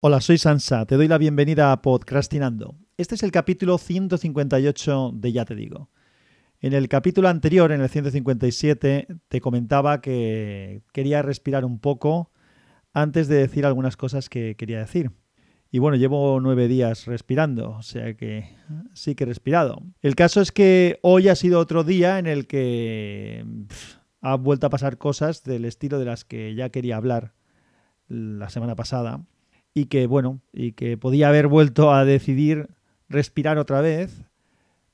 [0.00, 2.76] Hola, soy Sansa, te doy la bienvenida a Podcastinando.
[2.96, 5.90] Este es el capítulo 158 de Ya te digo.
[6.60, 12.30] En el capítulo anterior, en el 157, te comentaba que quería respirar un poco
[12.92, 15.10] antes de decir algunas cosas que quería decir.
[15.72, 18.54] Y bueno, llevo nueve días respirando, o sea que
[18.92, 19.82] sí que he respirado.
[20.00, 23.44] El caso es que hoy ha sido otro día en el que
[24.20, 27.34] ha vuelto a pasar cosas del estilo de las que ya quería hablar
[28.06, 29.24] la semana pasada
[29.78, 32.68] y que, bueno, y que podía haber vuelto a decidir
[33.08, 34.24] respirar otra vez,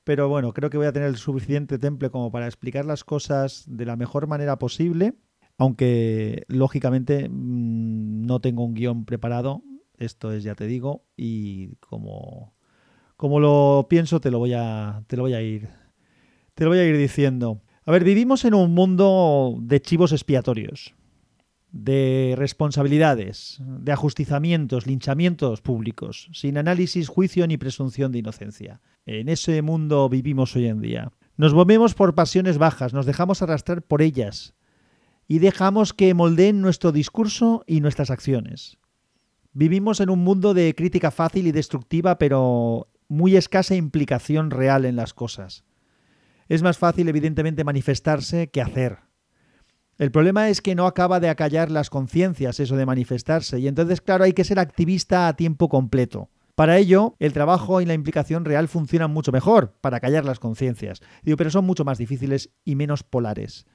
[0.05, 3.65] pero bueno, creo que voy a tener el suficiente temple como para explicar las cosas
[3.67, 5.15] de la mejor manera posible,
[5.57, 9.63] aunque lógicamente mm, no tengo un guion preparado,
[9.97, 12.53] esto es ya te digo, y como,
[13.17, 15.69] como lo pienso te lo voy a, te lo voy a ir,
[16.53, 17.63] te lo voy a ir diciendo.
[17.87, 20.95] A ver, vivimos en un mundo de chivos expiatorios
[21.75, 28.81] de responsabilidades, de ajustizamientos, linchamientos públicos, sin análisis, juicio ni presunción de inocencia.
[29.07, 31.11] En ese mundo vivimos hoy en día.
[31.37, 34.55] Nos movemos por pasiones bajas, nos dejamos arrastrar por ellas
[35.27, 38.79] y dejamos que moldeen nuestro discurso y nuestras acciones.
[39.53, 44.95] Vivimos en un mundo de crítica fácil y destructiva, pero muy escasa implicación real en
[44.95, 45.65] las cosas.
[46.49, 48.99] Es más fácil, evidentemente, manifestarse que hacer.
[49.99, 54.01] El problema es que no acaba de acallar las conciencias eso de manifestarse y entonces
[54.01, 56.31] claro hay que ser activista a tiempo completo.
[56.57, 61.01] Para ello, el trabajo y la implicación real funcionan mucho mejor para callar las conciencias.
[61.23, 63.67] Digo, pero son mucho más difíciles y menos polares.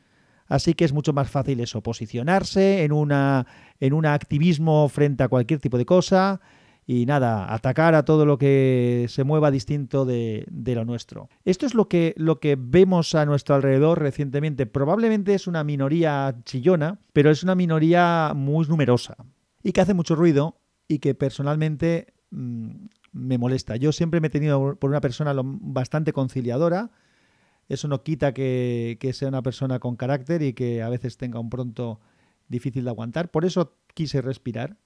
[0.48, 3.46] Así que es mucho más fácil eso, posicionarse en, una,
[3.80, 6.42] en un activismo frente a cualquier tipo de cosa,
[6.92, 11.30] y nada, atacar a todo lo que se mueva distinto de, lo nuestro.
[11.46, 14.66] Esto es lo que, lo que vemos a nuestro alrededor recientemente.
[14.66, 19.18] Probablemente es una minoría chillona, pero es una minoría muy numerosa
[19.62, 22.72] y que hace mucho ruido y que personalmente mm,
[23.12, 23.76] me molesta.
[23.76, 26.90] Yo siempre me he tenido por una persona bastante conciliadora.
[27.68, 31.40] Eso no quita que, que sea una persona con carácter y que a veces tenga
[31.40, 32.00] un pronto
[32.48, 33.30] difícil de aguantar.
[33.30, 34.78] Por eso quise respirar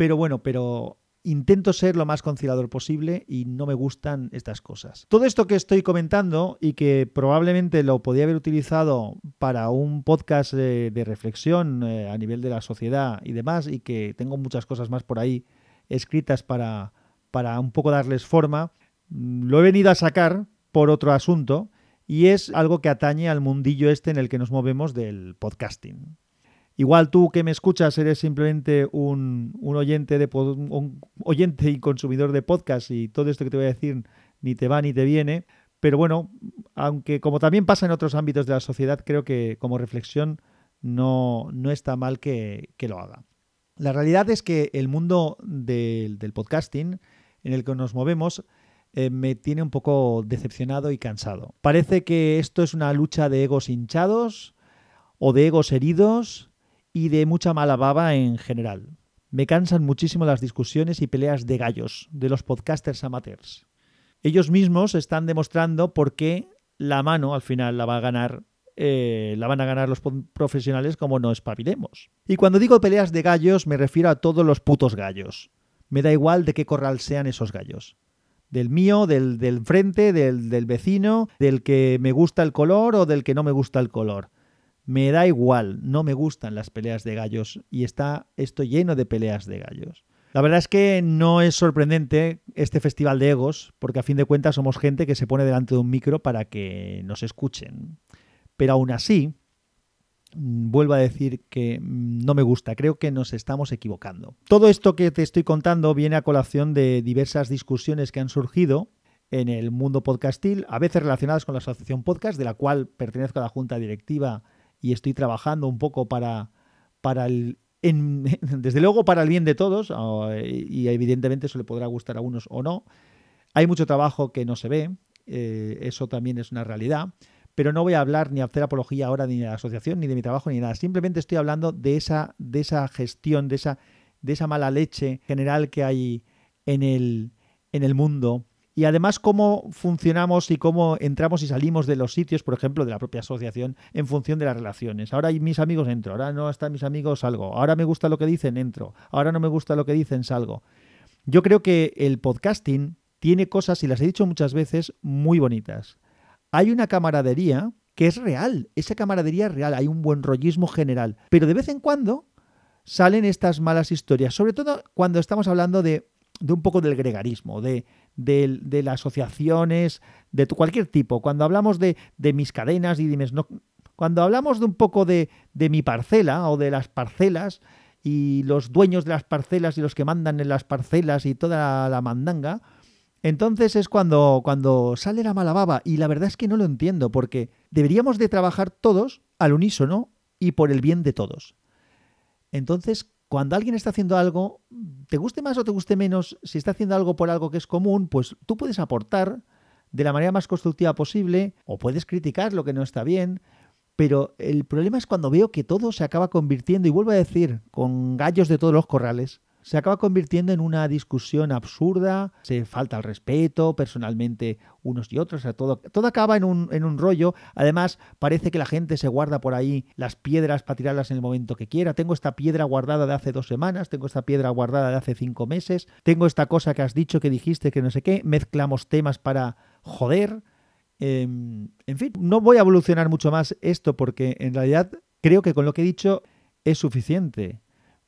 [0.00, 5.04] pero bueno, pero intento ser lo más conciliador posible y no me gustan estas cosas.
[5.10, 10.54] Todo esto que estoy comentando y que probablemente lo podía haber utilizado para un podcast
[10.54, 14.88] de, reflexión eh, a nivel de la sociedad y demás y que tengo muchas cosas
[14.88, 15.44] más por ahí
[15.90, 16.94] escritas para,
[17.30, 18.72] para un poco darles forma,
[19.10, 21.68] mm, lo he venido a sacar por otro asunto
[22.06, 26.16] y es algo que atañe al mundillo este en el que nos movemos del podcasting.
[26.76, 32.42] Igual tú que me escuchas eres simplemente un, oyente, de, un oyente y consumidor de
[32.42, 34.04] podcast y todo esto que te voy a decir
[34.40, 35.46] ni te va ni te viene.
[35.80, 36.30] Pero bueno,
[36.74, 40.40] aunque como también pasa en otros ámbitos de la sociedad, creo que como reflexión
[40.82, 43.24] no, no está mal que, lo haga.
[43.76, 47.00] La realidad es que el mundo del, podcasting
[47.42, 48.44] en el que nos movemos
[48.92, 51.54] eh, me tiene un poco decepcionado y cansado.
[51.62, 54.54] Parece que esto es una lucha de egos hinchados
[55.18, 56.49] o de egos heridos
[56.92, 58.96] y de mucha mala baba en general.
[59.30, 63.66] Me cansan muchísimo las discusiones y peleas de gallos de los podcasters amateurs.
[64.22, 68.42] Ellos mismos están demostrando por qué la mano al final la va a ganar
[68.82, 70.00] eh, la van a ganar los
[70.32, 72.10] profesionales como no espabilemos.
[72.26, 75.50] Y cuando digo peleas de gallos me refiero a todos los putos gallos.
[75.90, 77.96] Me da igual de qué corral sean esos gallos.
[78.48, 83.06] Del mío, del, del frente, del, del vecino, del que me gusta el color o
[83.06, 84.30] del que no me gusta el color.
[84.90, 89.06] Me da igual, no me gustan las peleas de gallos y está esto lleno de
[89.06, 90.04] peleas de gallos.
[90.32, 94.24] La verdad es que no es sorprendente este festival de egos, porque a fin de
[94.24, 98.00] cuentas somos gente que se pone delante de un micro para que nos escuchen.
[98.56, 99.32] Pero aún así,
[100.34, 104.34] mm, vuelvo a decir que mm, no me gusta, creo que nos estamos equivocando.
[104.48, 108.90] Todo esto que te estoy contando viene a colación de diversas discusiones que han surgido
[109.30, 113.38] en el mundo podcastil, a veces relacionadas con la Asociación Podcast, de la cual pertenezco
[113.38, 114.42] a la Junta Directiva
[114.80, 116.50] y estoy trabajando un poco para,
[117.00, 119.92] para el, desde luego para el bien de todos,
[120.44, 122.84] y evidentemente eso le podrá gustar a unos o no.
[123.54, 124.90] Hay mucho trabajo que no se ve,
[125.26, 127.10] eh, eso también es una realidad,
[127.54, 130.06] pero no voy a hablar ni a hacer apología ahora ni de la asociación, ni
[130.06, 130.74] de mi trabajo, ni nada.
[130.74, 133.78] Simplemente estoy hablando de esa, de esa gestión, de esa,
[134.22, 136.22] de esa mala leche general que hay
[136.66, 137.32] en el,
[137.72, 142.42] en el mundo y además cómo funcionamos y cómo entramos y salimos de los sitios,
[142.42, 145.12] por ejemplo, de la propia asociación, en función de las relaciones.
[145.12, 146.12] Ahora mis amigos, entro.
[146.12, 147.56] Ahora no están mis amigos, salgo.
[147.56, 148.94] Ahora me gusta lo que dicen, entro.
[149.10, 150.62] Ahora no me gusta lo que dicen, salgo.
[151.24, 155.98] Yo creo que el podcasting tiene cosas, y las he dicho muchas veces, muy bonitas.
[156.52, 158.70] Hay una camaradería que es real.
[158.76, 159.74] Esa camaradería es real.
[159.74, 161.16] Hay un buen rollismo general.
[161.28, 162.26] Pero de vez en cuando
[162.84, 166.08] salen estas malas historias, sobre todo cuando estamos hablando de,
[166.40, 167.84] un poco del gregarismo, de,
[168.16, 170.00] de, las asociaciones,
[170.32, 171.20] de cualquier tipo.
[171.20, 173.46] Cuando hablamos de, mis cadenas y no,
[173.96, 177.60] cuando hablamos de un poco de, mi parcela o de las parcelas
[178.02, 181.88] y los dueños de las parcelas y los que mandan en las parcelas y toda
[181.88, 182.62] la mandanga,
[183.22, 186.64] entonces es cuando, cuando sale la mala baba y la verdad es que no lo
[186.64, 191.54] entiendo porque deberíamos de trabajar todos al unísono y por el bien de todos.
[192.52, 194.60] Entonces, cuando alguien está haciendo algo,
[195.08, 197.68] te guste más o te guste menos, si está haciendo algo por algo que es
[197.68, 199.40] común, pues tú puedes aportar
[199.92, 203.40] de la manera más constructiva posible o puedes criticar lo que no está bien,
[203.94, 207.60] pero el problema es cuando veo que todo se acaba convirtiendo, y vuelvo a decir,
[207.70, 212.96] con gallos de todos los corrales, se acaba convirtiendo en una discusión absurda, se falta
[212.96, 217.34] el respeto personalmente unos y otros, todo, todo acaba en un, en un rollo.
[217.54, 221.22] Además, parece que la gente se guarda por ahí las piedras para tirarlas en el
[221.22, 221.94] momento que quiera.
[221.94, 225.46] Tengo esta piedra guardada de hace dos semanas, tengo esta piedra guardada de hace cinco
[225.46, 229.18] meses, tengo esta cosa que has dicho, que dijiste, que no sé qué, mezclamos temas
[229.18, 230.42] para joder.
[230.98, 234.90] Em, en fin, no voy a evolucionar mucho más esto porque en realidad
[235.22, 236.22] creo que con lo que he dicho
[236.64, 237.60] es suficiente.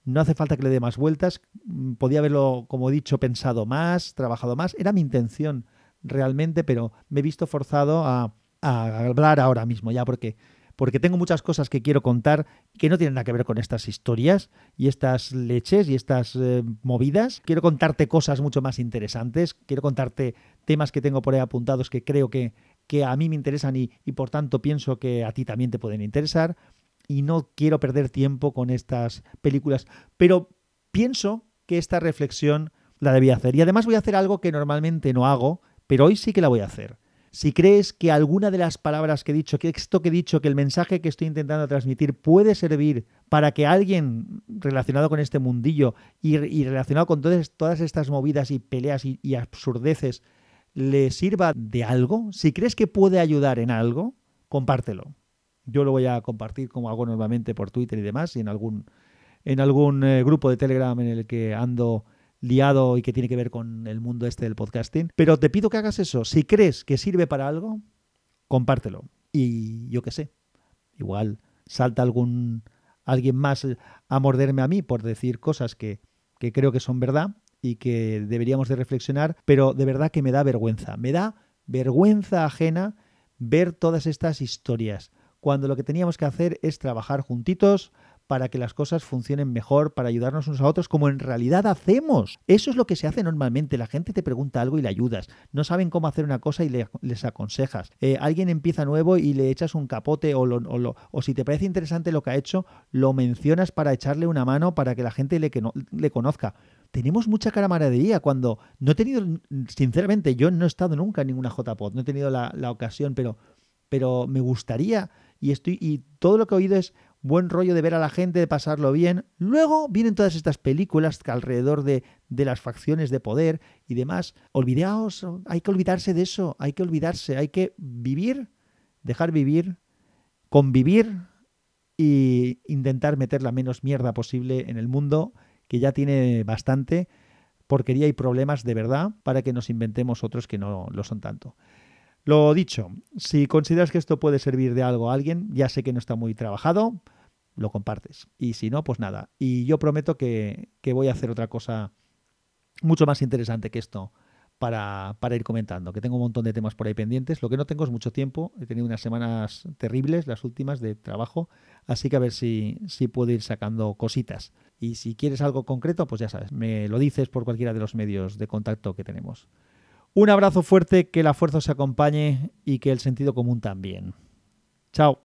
[0.05, 1.41] No hace falta que le dé más vueltas.
[1.65, 4.75] Mm, podía haberlo, como he dicho, pensado más, trabajado más.
[4.79, 5.67] Era mi intención
[6.03, 8.35] realmente, pero me he visto forzado a,
[8.65, 10.37] hablar ahora mismo ya porque,
[10.77, 12.47] porque tengo muchas cosas que quiero contar
[12.79, 16.63] que no tienen nada que ver con estas historias y estas leches y estas eh,
[16.83, 17.43] movidas.
[17.45, 19.55] Quiero contarte cosas mucho más interesantes.
[19.55, 22.53] Quiero contarte temas que tengo por ahí apuntados que creo que,
[22.87, 25.81] que a mí me interesan y, y por tanto pienso que a ti también te
[25.81, 26.57] pueden interesar
[27.09, 30.51] y no quiero perder tiempo con estas películas, pero
[30.91, 33.57] pienso que esta reflexión la debía hacer.
[33.57, 36.49] Y además voy a hacer algo que normalmente no hago, pero hoy sí que la
[36.49, 36.99] voy a hacer.
[37.33, 40.43] Si crees que alguna de las palabras que he dicho, que esto que he dicho,
[40.43, 45.39] que el mensaje que estoy intentando transmitir puede servir para que alguien relacionado con este
[45.39, 50.23] mundillo y, relacionado con todas, todas, estas movidas y peleas y, y absurdeces
[50.75, 54.15] le sirva de algo, si crees que puede ayudar en algo,
[54.49, 55.15] compártelo.
[55.65, 58.87] Yo lo voy a compartir como hago normalmente por Twitter y demás, y en algún,
[59.45, 62.05] en algún eh, grupo de Telegram en el que ando
[62.41, 65.11] liado y que tiene que ver con el mundo este del podcasting.
[65.15, 66.25] Pero te pido que hagas eso.
[66.25, 67.81] Si crees que sirve para algo,
[68.49, 69.05] compártelo.
[69.33, 70.33] Y yo qué sé,
[70.99, 72.65] igual salta algún
[73.05, 73.67] alguien más
[74.09, 76.01] a morderme a mí por decir cosas que,
[76.39, 80.33] que creo que son verdad y que deberíamos de reflexionar, pero de verdad que me
[80.33, 80.97] da vergüenza.
[80.97, 81.37] Me da
[81.67, 82.97] vergüenza ajena
[83.39, 85.13] ver todas estas historias
[85.43, 87.91] cuando lo que teníamos que hacer es trabajar juntitos
[88.29, 92.39] para que las cosas funcionen mejor, para ayudarnos unos a otros, como en realidad hacemos.
[92.47, 93.77] Eso es lo que se hace normalmente.
[93.77, 95.29] La gente te pregunta algo y le ayudas.
[95.51, 97.91] No saben cómo hacer una cosa y les aconsejas.
[98.01, 100.43] Eh, alguien empieza nuevo y le echas un capote o,
[101.11, 104.77] o, si te parece interesante lo que ha hecho, lo mencionas para echarle una mano
[104.77, 106.55] para que la gente le, que no, le conozca.
[106.93, 109.27] Tenemos mucha camaradería cuando no he tenido,
[109.67, 113.17] sinceramente, yo no he estado nunca en ninguna JPod, no he tenido la, la ocasión,
[113.17, 113.37] pero,
[113.89, 115.11] pero me gustaría
[115.43, 118.47] y todo lo que he oído es buen rollo de ver a la gente, de
[118.47, 119.25] pasarlo bien.
[119.39, 124.35] Luego vienen todas estas películas alrededor de, de las facciones de poder y demás.
[124.53, 128.51] Olvidaos, hay que olvidarse de eso, hay que olvidarse, hay que vivir,
[129.03, 129.77] dejar vivir,
[130.49, 131.23] convivir
[131.97, 135.33] e intentar meter la menos mierda posible en el mundo,
[135.69, 137.09] que ya tiene bastante
[137.69, 141.57] porquería y problemas de verdad, para que nos inventemos otros que no lo son tanto.
[142.25, 145.93] Lo dicho, si consideras que esto puede servir de algo a alguien, ya sé que
[145.93, 147.03] no está muy trabajado,
[147.57, 148.29] lo compartes.
[148.39, 149.31] Y si no, pues nada.
[149.39, 151.93] Y yo prometo que, voy a hacer otra cosa
[152.81, 154.13] mucho más interesante que esto
[154.59, 157.43] para, ir comentando, que tengo un montón de temas por ahí pendientes.
[157.43, 158.53] Lo que no tengo es mucho tiempo.
[158.61, 161.49] He tenido unas semanas terribles, las últimas de trabajo,
[161.87, 164.53] así que a ver si, si puedo ir sacando cositas.
[164.79, 167.97] Y si quieres algo concreto, pues ya sabes, me lo dices por cualquiera de los
[167.97, 169.49] medios de contacto que tenemos.
[170.15, 174.15] Un abrazo fuerte, que la fuerza os acompañe y que el sentido común también.
[174.93, 175.25] Chao.